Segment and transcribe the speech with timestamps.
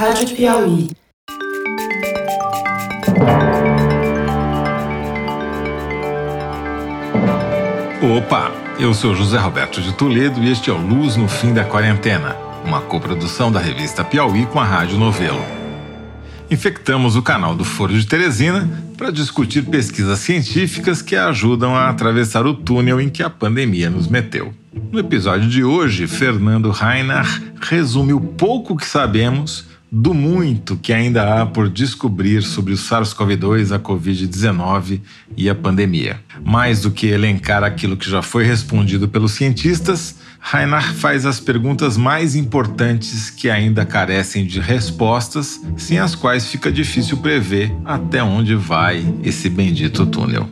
[0.00, 0.88] Rádio Piauí.
[8.16, 11.64] Opa, eu sou José Roberto de Toledo e este é o Luz no Fim da
[11.64, 12.34] Quarentena,
[12.64, 15.44] uma coprodução da revista Piauí com a Rádio Novelo.
[16.50, 22.46] Infectamos o canal do Foro de Teresina para discutir pesquisas científicas que ajudam a atravessar
[22.46, 24.54] o túnel em que a pandemia nos meteu.
[24.90, 31.42] No episódio de hoje, Fernando Reinach resume o pouco que sabemos do muito que ainda
[31.42, 35.00] há por descobrir sobre o SARS-CoV-2, a Covid-19
[35.36, 36.20] e a pandemia.
[36.44, 41.96] Mais do que elencar aquilo que já foi respondido pelos cientistas, Reinhardt faz as perguntas
[41.96, 48.54] mais importantes que ainda carecem de respostas, sem as quais fica difícil prever até onde
[48.54, 50.48] vai esse bendito túnel.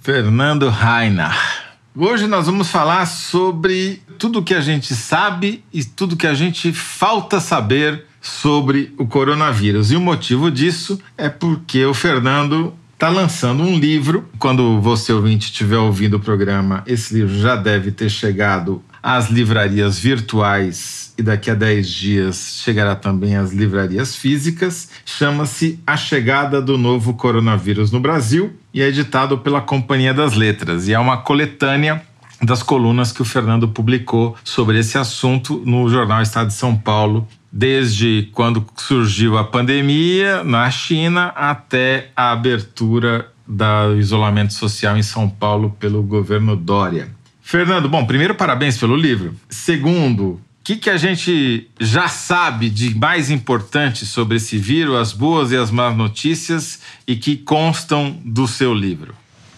[0.00, 1.55] Fernando Reinhardt
[1.98, 6.70] Hoje nós vamos falar sobre tudo que a gente sabe e tudo que a gente
[6.70, 9.90] falta saber sobre o coronavírus.
[9.90, 14.28] E o motivo disso é porque o Fernando está lançando um livro.
[14.38, 20.00] Quando você ouvinte estiver ouvindo o programa, esse livro já deve ter chegado às livrarias
[20.00, 24.88] virtuais e daqui a 10 dias chegará também às livrarias físicas.
[25.04, 30.88] Chama-se A Chegada do Novo Coronavírus no Brasil e é editado pela Companhia das Letras.
[30.88, 32.02] E é uma coletânea
[32.42, 37.28] das colunas que o Fernando publicou sobre esse assunto no jornal Estado de São Paulo,
[37.52, 45.28] desde quando surgiu a pandemia na China até a abertura do isolamento social em São
[45.28, 47.15] Paulo pelo governo Dória.
[47.46, 49.32] Fernando, bom, primeiro, parabéns pelo livro.
[49.48, 55.52] Segundo, que, que a gente já sabe de mais importante sobre esse vírus, as boas
[55.52, 59.14] e as más notícias, e que constam do seu livro?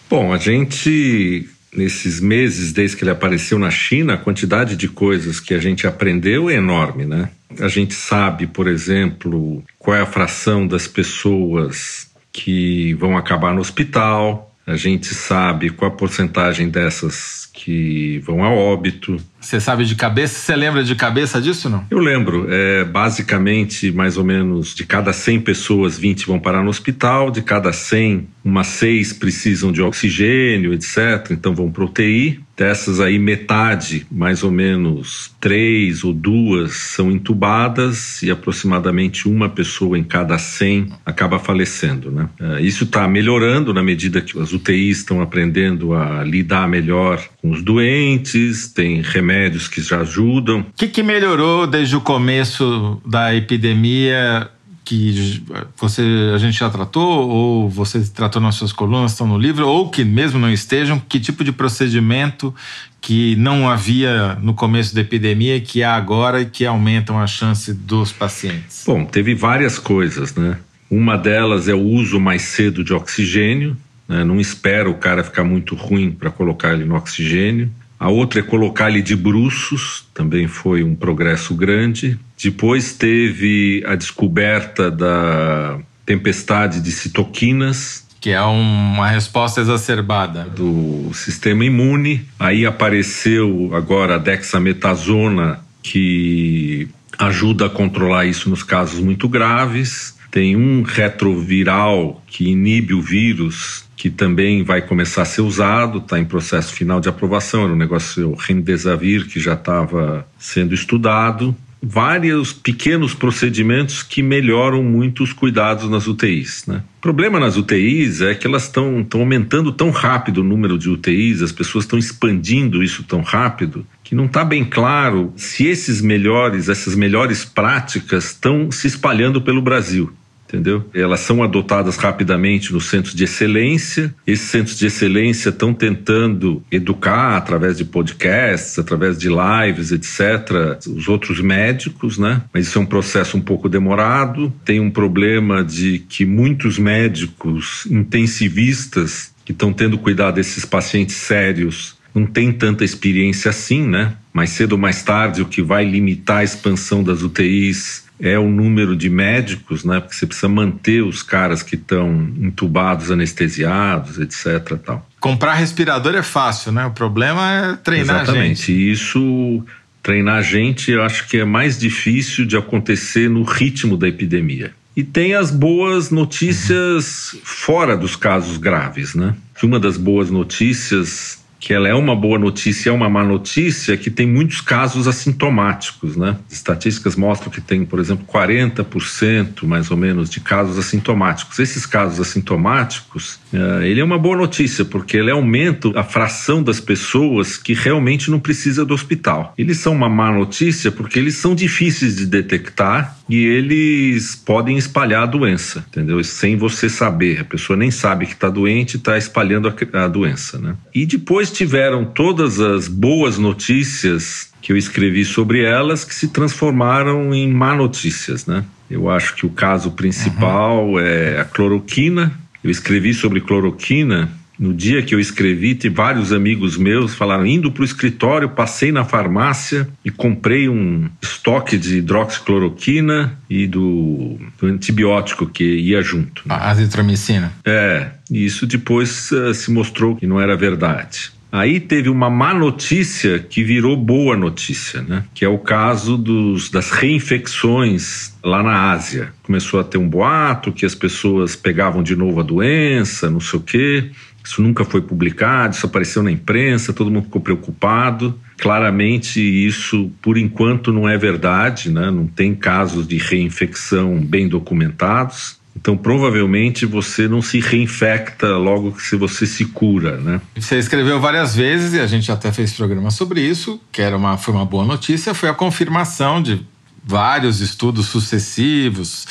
[0.07, 5.39] Bom, a gente, nesses meses desde que ele apareceu na China, a quantidade de coisas
[5.39, 7.31] que a gente aprendeu é enorme, né?
[7.59, 13.61] A gente sabe, por exemplo, qual é a fração das pessoas que vão acabar no
[13.61, 19.17] hospital, a gente sabe qual a porcentagem dessas que vão a óbito.
[19.39, 20.39] Você sabe de cabeça?
[20.39, 21.85] Você lembra de cabeça disso não?
[21.91, 22.47] Eu lembro.
[22.49, 27.41] É, basicamente, mais ou menos, de cada 100 pessoas, 20 vão parar no hospital, de
[27.41, 31.31] cada 100, umas 6 precisam de oxigênio, etc.
[31.31, 32.39] Então vão para UTI.
[32.55, 39.97] Dessas aí, metade, mais ou menos três ou duas, são entubadas e aproximadamente uma pessoa
[39.97, 42.11] em cada 100 acaba falecendo.
[42.11, 42.27] Né?
[42.37, 47.48] É, isso está melhorando na medida que as UTIs estão aprendendo a lidar melhor com
[47.49, 50.61] os doentes, tem remédios que já ajudam.
[50.61, 54.49] O que, que melhorou desde o começo da epidemia
[54.89, 55.43] que
[55.77, 56.01] você
[56.33, 60.03] a gente já tratou ou você tratou nas suas colunas estão no livro ou que
[60.03, 62.51] mesmo não estejam que tipo de procedimento
[62.99, 67.71] que não havia no começo da epidemia que há agora e que aumentam a chance
[67.71, 70.57] dos pacientes bom teve várias coisas né
[70.89, 73.77] uma delas é o uso mais cedo de oxigênio
[74.09, 74.25] né?
[74.25, 78.43] não espera o cara ficar muito ruim para colocar ele no oxigênio a outra é
[78.43, 82.17] colocar ele de bruços, também foi um progresso grande.
[82.41, 91.65] Depois teve a descoberta da tempestade de citoquinas, que é uma resposta exacerbada do sistema
[91.65, 92.25] imune.
[92.39, 96.87] Aí apareceu agora a dexametasona, que
[97.17, 100.17] ajuda a controlar isso nos casos muito graves.
[100.31, 106.17] Tem um retroviral que inibe o vírus que também vai começar a ser usado, está
[106.17, 111.53] em processo final de aprovação, era um negócio Remdesivir que já estava sendo estudado.
[111.81, 116.65] Vários pequenos procedimentos que melhoram muito os cuidados nas UTIs.
[116.67, 116.83] Né?
[116.97, 121.41] O problema nas UTIs é que elas estão aumentando tão rápido o número de UTIs,
[121.41, 126.67] as pessoas estão expandindo isso tão rápido, que não está bem claro se esses melhores,
[126.67, 130.11] essas melhores práticas estão se espalhando pelo Brasil
[130.49, 130.89] entendeu?
[130.93, 134.13] Elas são adotadas rapidamente nos centros de excelência.
[134.25, 141.07] Esses centros de excelência estão tentando educar através de podcasts, através de lives, etc., os
[141.07, 142.41] outros médicos, né?
[142.51, 144.51] Mas isso é um processo um pouco demorado.
[144.65, 151.97] Tem um problema de que muitos médicos intensivistas que estão tendo cuidado desses pacientes sérios
[152.13, 154.15] não têm tanta experiência assim, né?
[154.33, 158.49] Mais cedo ou mais tarde, o que vai limitar a expansão das UTIs é o
[158.49, 159.99] número de médicos, né?
[159.99, 164.77] Porque você precisa manter os caras que estão entubados, anestesiados, etc.
[164.85, 165.07] Tal.
[165.19, 166.85] Comprar respirador é fácil, né?
[166.85, 168.47] O problema é treinar Exatamente.
[168.47, 168.71] gente.
[168.73, 169.63] E isso,
[170.03, 174.71] treinar gente, eu acho que é mais difícil de acontecer no ritmo da epidemia.
[174.95, 179.33] E tem as boas notícias fora dos casos graves, né?
[179.63, 184.09] Uma das boas notícias que ela é uma boa notícia, é uma má notícia, que
[184.09, 186.37] tem muitos casos assintomáticos, né?
[186.49, 191.59] Estatísticas mostram que tem, por exemplo, 40% mais ou menos de casos assintomáticos.
[191.59, 196.79] Esses casos assintomáticos, uh, ele é uma boa notícia, porque ele aumenta a fração das
[196.79, 199.53] pessoas que realmente não precisa do hospital.
[199.57, 205.23] Eles são uma má notícia porque eles são difíceis de detectar e eles podem espalhar
[205.23, 206.23] a doença, entendeu?
[206.23, 207.41] Sem você saber.
[207.41, 210.75] A pessoa nem sabe que está doente e está espalhando a, a doença, né?
[210.93, 217.33] E depois tiveram todas as boas notícias que eu escrevi sobre elas que se transformaram
[217.33, 218.63] em má notícias, né?
[218.89, 220.99] Eu acho que o caso principal uhum.
[220.99, 222.31] é a cloroquina.
[222.63, 224.29] Eu escrevi sobre cloroquina
[224.59, 228.91] no dia que eu escrevi, tem vários amigos meus falaram: indo para o escritório, passei
[228.91, 236.43] na farmácia e comprei um estoque de hidroxicloroquina e do, do antibiótico que ia junto.
[236.49, 237.53] A azitromicina.
[237.65, 241.31] É, e isso depois uh, se mostrou que não era verdade.
[241.51, 245.23] Aí teve uma má notícia que virou boa notícia, né?
[245.33, 249.33] Que é o caso dos, das reinfecções lá na Ásia.
[249.41, 253.59] Começou a ter um boato que as pessoas pegavam de novo a doença, não sei
[253.59, 254.11] o quê.
[254.43, 258.39] Isso nunca foi publicado, isso apareceu na imprensa, todo mundo ficou preocupado.
[258.57, 262.09] Claramente, isso, por enquanto, não é verdade, né?
[262.11, 265.58] não tem casos de reinfecção bem documentados.
[265.75, 270.41] Então, provavelmente, você não se reinfecta logo que você se cura, né?
[270.55, 274.37] Você escreveu várias vezes e a gente até fez programa sobre isso, que era uma,
[274.37, 276.65] foi uma boa notícia, foi a confirmação de
[277.03, 279.25] vários estudos sucessivos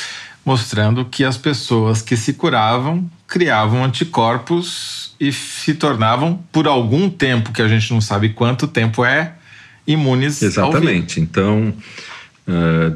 [0.45, 7.53] mostrando que as pessoas que se curavam criavam anticorpos e se tornavam, por algum tempo,
[7.53, 9.35] que a gente não sabe quanto tempo é,
[9.87, 11.21] imunes Exatamente.
[11.21, 11.75] Então,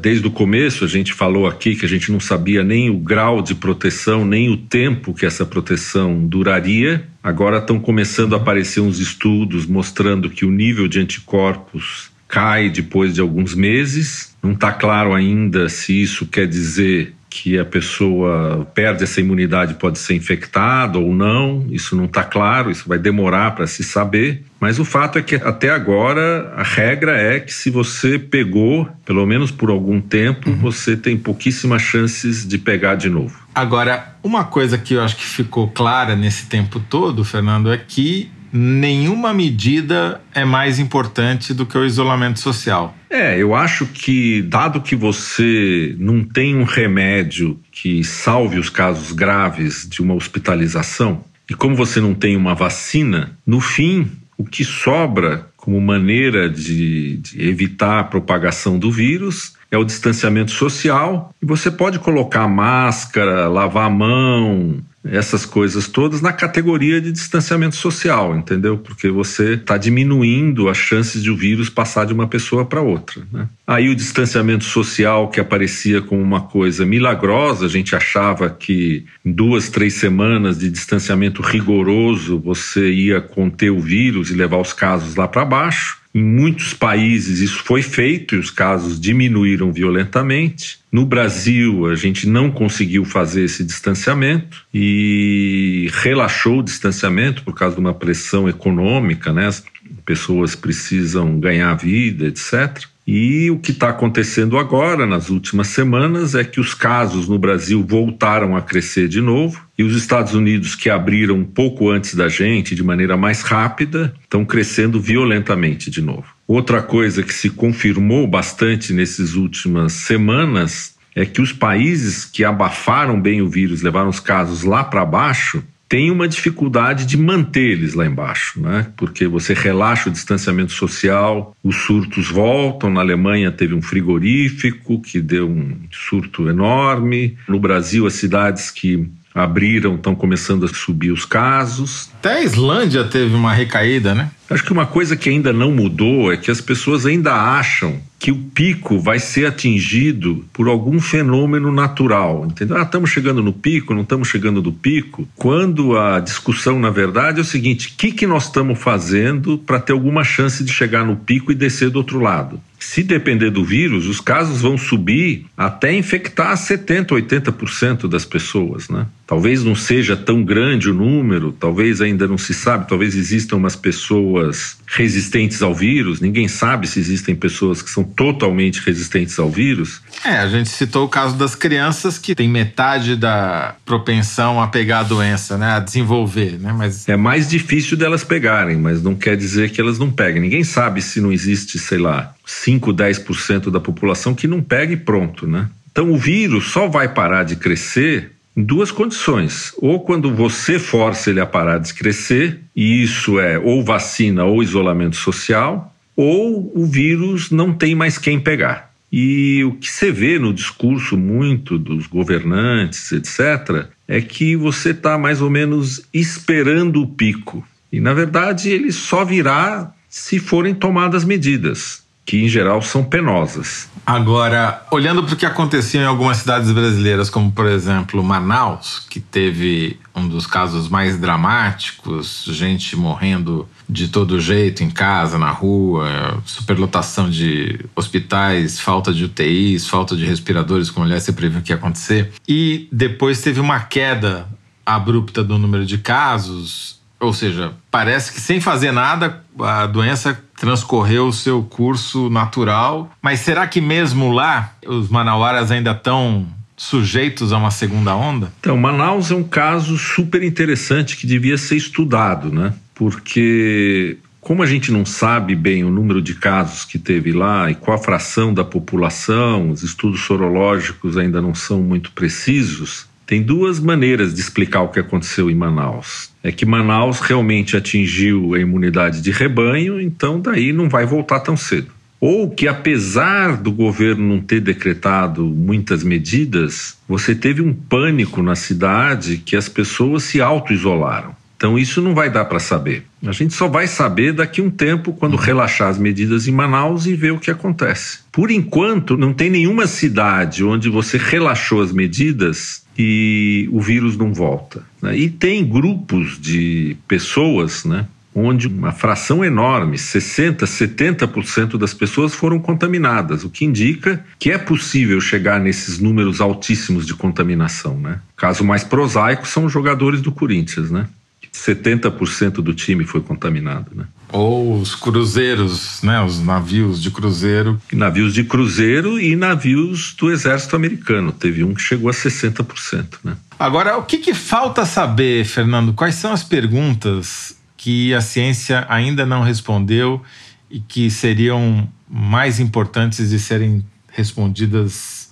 [0.01, 3.41] desde o começo, a gente falou aqui que a gente não sabia nem o grau
[3.41, 7.07] de proteção, nem o tempo que essa proteção duraria.
[7.21, 13.13] Agora estão começando a aparecer uns estudos mostrando que o nível de anticorpos cai depois
[13.13, 14.35] de alguns meses.
[14.41, 19.97] Não está claro ainda se isso quer dizer que a pessoa perde essa imunidade, pode
[19.97, 24.43] ser infectada ou não, isso não está claro, isso vai demorar para se saber.
[24.59, 29.25] Mas o fato é que até agora a regra é que se você pegou, pelo
[29.25, 30.57] menos por algum tempo, uhum.
[30.57, 33.35] você tem pouquíssimas chances de pegar de novo.
[33.55, 38.29] Agora, uma coisa que eu acho que ficou clara nesse tempo todo, Fernando, é que
[38.53, 42.95] nenhuma medida é mais importante do que o isolamento social.
[43.13, 49.11] É, eu acho que, dado que você não tem um remédio que salve os casos
[49.11, 54.63] graves de uma hospitalização, e como você não tem uma vacina, no fim, o que
[54.63, 61.31] sobra como maneira de, de evitar a propagação do vírus é o distanciamento social.
[61.39, 67.75] E você pode colocar máscara, lavar a mão, essas coisas todas na categoria de distanciamento
[67.75, 68.77] social, entendeu?
[68.77, 73.21] Porque você está diminuindo as chances de o vírus passar de uma pessoa para outra.
[73.31, 73.47] Né?
[73.67, 79.31] Aí o distanciamento social que aparecia como uma coisa milagrosa, a gente achava que em
[79.31, 85.15] duas, três semanas de distanciamento rigoroso você ia conter o vírus e levar os casos
[85.15, 86.02] lá para baixo.
[86.13, 90.77] Em muitos países isso foi feito e os casos diminuíram violentamente.
[90.91, 97.75] No Brasil, a gente não conseguiu fazer esse distanciamento e relaxou o distanciamento por causa
[97.75, 99.49] de uma pressão econômica, né?
[99.91, 102.85] As pessoas precisam ganhar vida, etc.
[103.05, 107.83] E o que está acontecendo agora, nas últimas semanas, é que os casos no Brasil
[107.85, 112.29] voltaram a crescer de novo e os Estados Unidos, que abriram um pouco antes da
[112.29, 116.25] gente, de maneira mais rápida, estão crescendo violentamente de novo.
[116.47, 123.19] Outra coisa que se confirmou bastante nessas últimas semanas é que os países que abafaram
[123.21, 125.63] bem o vírus, levaram os casos lá para baixo,
[125.93, 128.87] tem uma dificuldade de manter eles lá embaixo, né?
[128.97, 132.89] porque você relaxa o distanciamento social, os surtos voltam.
[132.89, 137.37] Na Alemanha teve um frigorífico que deu um surto enorme.
[137.47, 142.09] No Brasil, as cidades que abriram, estão começando a subir os casos.
[142.19, 144.31] Até a Islândia teve uma recaída, né?
[144.49, 148.31] Acho que uma coisa que ainda não mudou é que as pessoas ainda acham que
[148.31, 152.77] o pico vai ser atingido por algum fenômeno natural, entendeu?
[152.77, 155.27] Ah, estamos chegando no pico, não estamos chegando no pico.
[155.35, 159.79] Quando a discussão, na verdade, é o seguinte: o que, que nós estamos fazendo para
[159.79, 162.61] ter alguma chance de chegar no pico e descer do outro lado?
[162.79, 169.07] Se depender do vírus, os casos vão subir até infectar 70%, 80% das pessoas, né?
[169.25, 173.75] Talvez não seja tão grande o número, talvez ainda não se sabe, talvez existam umas
[173.75, 180.01] pessoas resistentes ao vírus, ninguém sabe se existem pessoas que são totalmente resistentes ao vírus.
[180.25, 184.99] É, a gente citou o caso das crianças que tem metade da propensão a pegar
[184.99, 189.37] a doença, né, a desenvolver, né, mas é mais difícil delas pegarem, mas não quer
[189.37, 190.41] dizer que elas não peguem.
[190.41, 194.97] Ninguém sabe se não existe, sei lá, 5, 10% da população que não pega e
[194.97, 195.69] pronto, né?
[195.91, 199.73] Então o vírus só vai parar de crescer duas condições.
[199.77, 204.61] Ou quando você força ele a parar de crescer, e isso é ou vacina ou
[204.61, 208.93] isolamento social, ou o vírus não tem mais quem pegar.
[209.11, 215.17] E o que você vê no discurso muito dos governantes, etc., é que você está
[215.17, 217.65] mais ou menos esperando o pico.
[217.91, 223.89] E, na verdade, ele só virá se forem tomadas medidas que em geral são penosas.
[224.05, 229.19] Agora, olhando para o que aconteceu em algumas cidades brasileiras, como por exemplo Manaus, que
[229.19, 236.41] teve um dos casos mais dramáticos, gente morrendo de todo jeito em casa, na rua,
[236.45, 241.77] superlotação de hospitais, falta de UTIs, falta de respiradores, como aliás você previu que ia
[241.77, 242.31] acontecer.
[242.47, 244.47] E depois teve uma queda
[244.85, 251.27] abrupta do número de casos, ou seja, parece que sem fazer nada a doença transcorreu
[251.27, 253.11] o seu curso natural.
[253.21, 258.51] Mas será que mesmo lá os manauaras ainda estão sujeitos a uma segunda onda?
[258.59, 262.73] Então, Manaus é um caso super interessante que devia ser estudado, né?
[262.93, 267.75] Porque como a gente não sabe bem o número de casos que teve lá e
[267.75, 273.79] qual a fração da população, os estudos sorológicos ainda não são muito precisos, tem duas
[273.79, 276.29] maneiras de explicar o que aconteceu em Manaus.
[276.43, 281.55] É que Manaus realmente atingiu a imunidade de rebanho, então daí não vai voltar tão
[281.55, 281.87] cedo.
[282.19, 288.55] Ou que, apesar do governo não ter decretado muitas medidas, você teve um pânico na
[288.55, 291.35] cidade que as pessoas se auto-isolaram.
[291.63, 293.05] Então isso não vai dar para saber.
[293.25, 297.05] A gente só vai saber daqui a um tempo quando relaxar as medidas em Manaus
[297.05, 298.19] e ver o que acontece.
[298.33, 304.33] Por enquanto, não tem nenhuma cidade onde você relaxou as medidas e o vírus não
[304.33, 304.83] volta.
[305.01, 305.17] Né?
[305.17, 308.07] E tem grupos de pessoas, né?
[308.35, 314.57] onde uma fração enorme, 60%, 70% das pessoas foram contaminadas, o que indica que é
[314.57, 317.97] possível chegar nesses números altíssimos de contaminação.
[317.97, 318.19] Né?
[318.35, 321.07] Caso mais prosaico são os jogadores do Corinthians, né?
[321.53, 324.05] 70% do time foi contaminado, né?
[324.31, 326.19] Ou os cruzeiros, né?
[326.21, 327.79] Os navios de cruzeiro.
[327.91, 331.31] Navios de cruzeiro e navios do exército americano.
[331.31, 333.37] Teve um que chegou a 60%, né?
[333.59, 335.93] Agora, o que, que falta saber, Fernando?
[335.93, 340.21] Quais são as perguntas que a ciência ainda não respondeu
[340.71, 345.22] e que seriam mais importantes de serem respondidas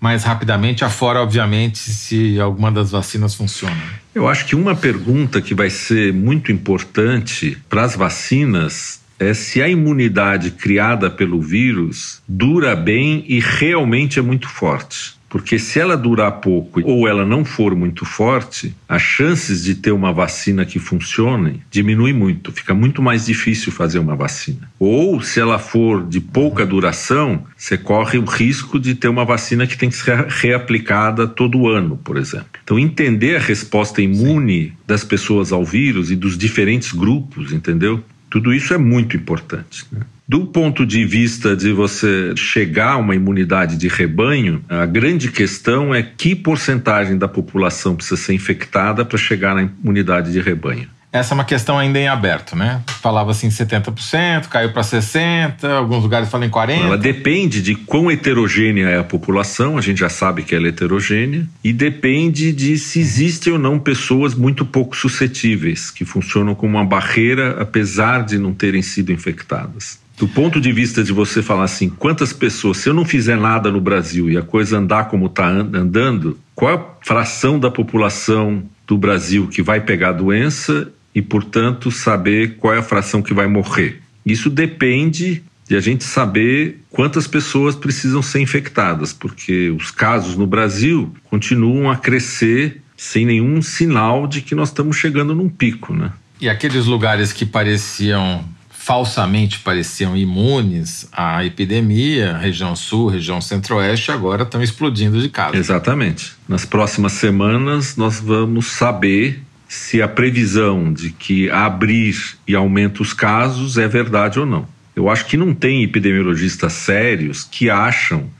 [0.00, 3.76] mais rapidamente, afora, obviamente, se alguma das vacinas funciona.
[4.14, 9.60] Eu acho que uma pergunta que vai ser muito importante para as vacinas é se
[9.60, 15.17] a imunidade criada pelo vírus dura bem e realmente é muito forte.
[15.28, 19.92] Porque se ela durar pouco ou ela não for muito forte, as chances de ter
[19.92, 24.70] uma vacina que funcione diminui muito, fica muito mais difícil fazer uma vacina.
[24.78, 29.66] Ou se ela for de pouca duração, você corre o risco de ter uma vacina
[29.66, 32.48] que tem que ser reaplicada todo ano, por exemplo.
[32.64, 38.02] Então entender a resposta imune das pessoas ao vírus e dos diferentes grupos, entendeu?
[38.30, 39.84] Tudo isso é muito importante.
[39.90, 40.00] Né?
[40.28, 45.94] Do ponto de vista de você chegar a uma imunidade de rebanho, a grande questão
[45.94, 50.86] é que porcentagem da população precisa ser infectada para chegar na imunidade de rebanho.
[51.10, 52.82] Essa é uma questão ainda em aberto, né?
[53.00, 56.70] Falava assim 70%, caiu para 60%, alguns lugares falam em 40%.
[56.72, 60.68] Ela depende de quão heterogênea é a população, a gente já sabe que ela é
[60.68, 66.76] heterogênea, e depende de se existem ou não pessoas muito pouco suscetíveis, que funcionam como
[66.76, 71.64] uma barreira, apesar de não terem sido infectadas do ponto de vista de você falar
[71.64, 75.26] assim, quantas pessoas, se eu não fizer nada no Brasil e a coisa andar como
[75.26, 81.22] está andando, qual a fração da população do Brasil que vai pegar a doença e,
[81.22, 84.02] portanto, saber qual é a fração que vai morrer?
[84.26, 90.46] Isso depende de a gente saber quantas pessoas precisam ser infectadas, porque os casos no
[90.46, 96.10] Brasil continuam a crescer sem nenhum sinal de que nós estamos chegando num pico, né?
[96.40, 98.44] E aqueles lugares que pareciam
[98.88, 105.58] falsamente pareciam imunes à epidemia, região sul, região centro-oeste, agora estão explodindo de casos.
[105.58, 106.32] Exatamente.
[106.48, 112.16] Nas próximas semanas nós vamos saber se a previsão de que abrir
[112.46, 114.66] e aumenta os casos é verdade ou não.
[114.96, 118.30] Eu acho que não tem epidemiologistas sérios que acham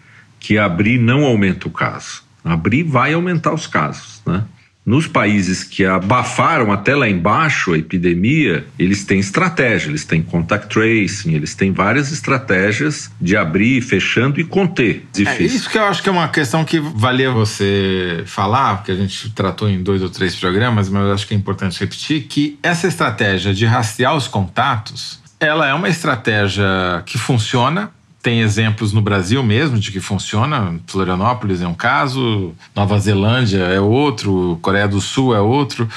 [0.41, 2.23] que abrir não aumenta o caso.
[2.43, 4.45] Abrir vai aumentar os casos, né?
[4.89, 10.67] Nos países que abafaram até lá embaixo a epidemia, eles têm estratégia, eles têm contact
[10.69, 15.07] tracing, eles têm várias estratégias de abrir, fechando e conter.
[15.13, 15.43] É Difícil.
[15.43, 18.95] É isso que eu acho que é uma questão que valia você falar, porque a
[18.95, 22.59] gente tratou em dois ou três programas, mas eu acho que é importante repetir que
[22.63, 27.91] essa estratégia de rastrear os contatos, ela é uma estratégia que funciona
[28.29, 30.79] tem exemplos no Brasil mesmo de que funciona.
[30.87, 35.89] Florianópolis é um caso, Nova Zelândia é outro, Coreia do Sul é outro.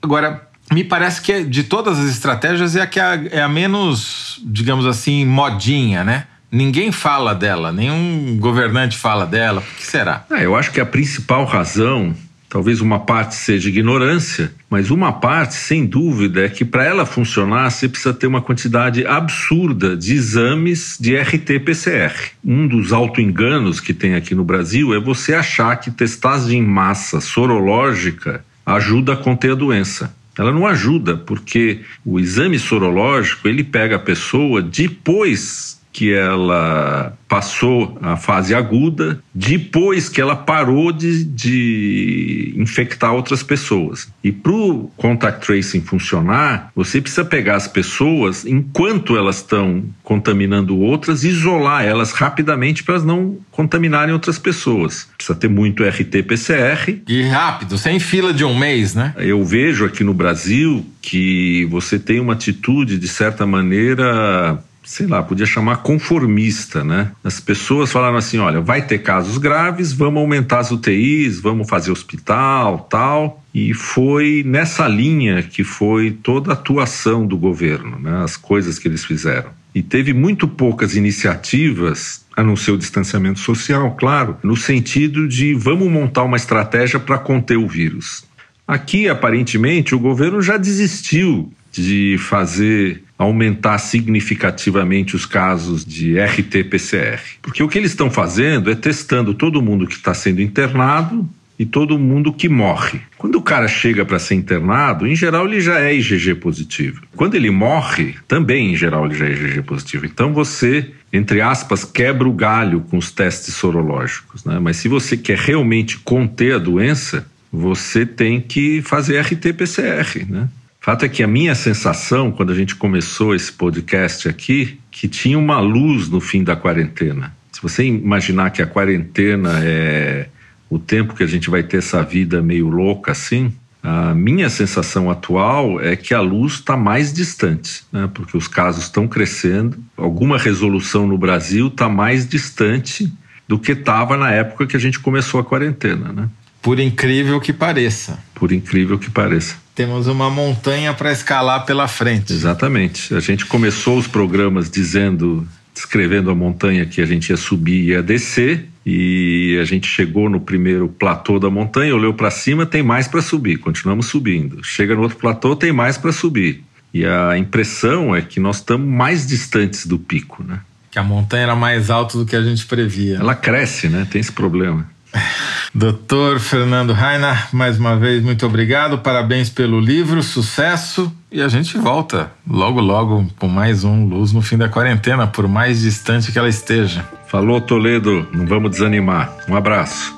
[0.00, 4.86] Agora, me parece que de todas as estratégias é a que é a menos, digamos
[4.86, 6.24] assim, modinha, né?
[6.50, 9.60] Ninguém fala dela, nenhum governante fala dela.
[9.60, 10.24] Por que será?
[10.30, 12.14] É, eu acho que a principal razão
[12.56, 17.70] Talvez uma parte seja ignorância, mas uma parte, sem dúvida, é que para ela funcionar
[17.70, 22.14] você precisa ter uma quantidade absurda de exames de RT-PCR.
[22.42, 27.20] Um dos autoenganos que tem aqui no Brasil é você achar que testagem em massa
[27.20, 30.16] sorológica ajuda a conter a doença.
[30.38, 37.96] Ela não ajuda, porque o exame sorológico ele pega a pessoa depois que ela passou
[38.02, 44.06] a fase aguda depois que ela parou de, de infectar outras pessoas.
[44.22, 50.78] E para o contact tracing funcionar, você precisa pegar as pessoas enquanto elas estão contaminando
[50.78, 55.08] outras, isolar elas rapidamente para elas não contaminarem outras pessoas.
[55.16, 57.00] Precisa ter muito RT-PCR.
[57.08, 59.14] E rápido, sem fila de um mês, né?
[59.16, 65.20] Eu vejo aqui no Brasil que você tem uma atitude, de certa maneira, sei lá,
[65.20, 67.10] podia chamar conformista, né?
[67.24, 71.90] As pessoas falaram assim, olha, vai ter casos graves, vamos aumentar as UTIs, vamos fazer
[71.90, 73.44] hospital, tal.
[73.52, 78.22] E foi nessa linha que foi toda a atuação do governo, né?
[78.22, 79.50] As coisas que eles fizeram.
[79.74, 85.52] E teve muito poucas iniciativas, a não ser o distanciamento social, claro, no sentido de
[85.52, 88.24] vamos montar uma estratégia para conter o vírus.
[88.66, 97.20] Aqui, aparentemente, o governo já desistiu de fazer aumentar significativamente os casos de RT-PCR.
[97.40, 101.64] Porque o que eles estão fazendo é testando todo mundo que está sendo internado e
[101.64, 103.00] todo mundo que morre.
[103.16, 107.00] Quando o cara chega para ser internado, em geral ele já é IgG positivo.
[107.16, 110.04] Quando ele morre, também em geral ele já é IgG positivo.
[110.04, 114.44] Então você, entre aspas, quebra o galho com os testes sorológicos.
[114.44, 114.58] Né?
[114.60, 120.48] Mas se você quer realmente conter a doença, você tem que fazer RT-PCR, né?
[120.86, 125.36] Fato é que a minha sensação, quando a gente começou esse podcast aqui, que tinha
[125.36, 127.34] uma luz no fim da quarentena.
[127.50, 130.28] Se você imaginar que a quarentena é
[130.70, 135.10] o tempo que a gente vai ter essa vida meio louca assim, a minha sensação
[135.10, 138.08] atual é que a luz está mais distante, né?
[138.14, 143.12] porque os casos estão crescendo, alguma resolução no Brasil está mais distante
[143.48, 146.12] do que estava na época que a gente começou a quarentena.
[146.12, 146.28] Né?
[146.62, 148.20] Por incrível que pareça.
[148.32, 149.65] Por incrível que pareça.
[149.76, 152.32] Temos uma montanha para escalar pela frente.
[152.32, 153.14] Exatamente.
[153.14, 157.88] A gente começou os programas dizendo, descrevendo a montanha que a gente ia subir e
[157.90, 162.82] ia descer, e a gente chegou no primeiro platô da montanha, olhou para cima, tem
[162.82, 164.64] mais para subir, continuamos subindo.
[164.64, 166.64] Chega no outro platô, tem mais para subir.
[166.94, 170.60] E a impressão é que nós estamos mais distantes do pico, né?
[170.90, 173.18] Que a montanha era mais alta do que a gente previa.
[173.18, 174.08] Ela cresce, né?
[174.10, 174.88] Tem esse problema.
[175.76, 181.12] Doutor Fernando Rainer, mais uma vez, muito obrigado, parabéns pelo livro, sucesso.
[181.30, 185.46] E a gente volta logo, logo com mais um Luz no fim da quarentena, por
[185.46, 187.06] mais distante que ela esteja.
[187.26, 189.30] Falou, Toledo, não vamos desanimar.
[189.46, 190.16] Um abraço.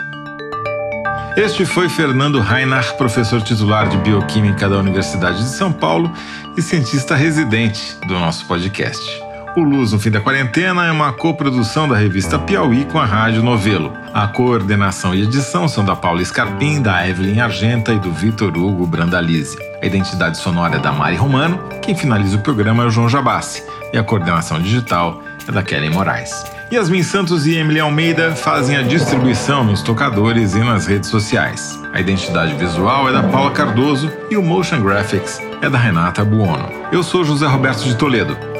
[1.36, 6.12] Este foi Fernando Rainer, professor titular de Bioquímica da Universidade de São Paulo
[6.56, 9.27] e cientista residente do nosso podcast.
[9.58, 13.42] O Luz no Fim da Quarentena é uma coprodução da revista Piauí com a Rádio
[13.42, 13.92] Novelo.
[14.14, 18.86] A coordenação e edição são da Paula Scarpim, da Evelyn Argenta e do Vitor Hugo
[18.86, 19.58] Brandalize.
[19.82, 23.64] A identidade sonora é da Mari Romano, quem finaliza o programa é o João Jabassi
[23.92, 26.32] e a coordenação digital é da Kelly Moraes.
[26.72, 31.76] Yasmin Santos e Emily Almeida fazem a distribuição nos tocadores e nas redes sociais.
[31.92, 36.68] A identidade visual é da Paula Cardoso e o Motion Graphics é da Renata Buono.
[36.92, 38.47] Eu sou José Roberto de Toledo.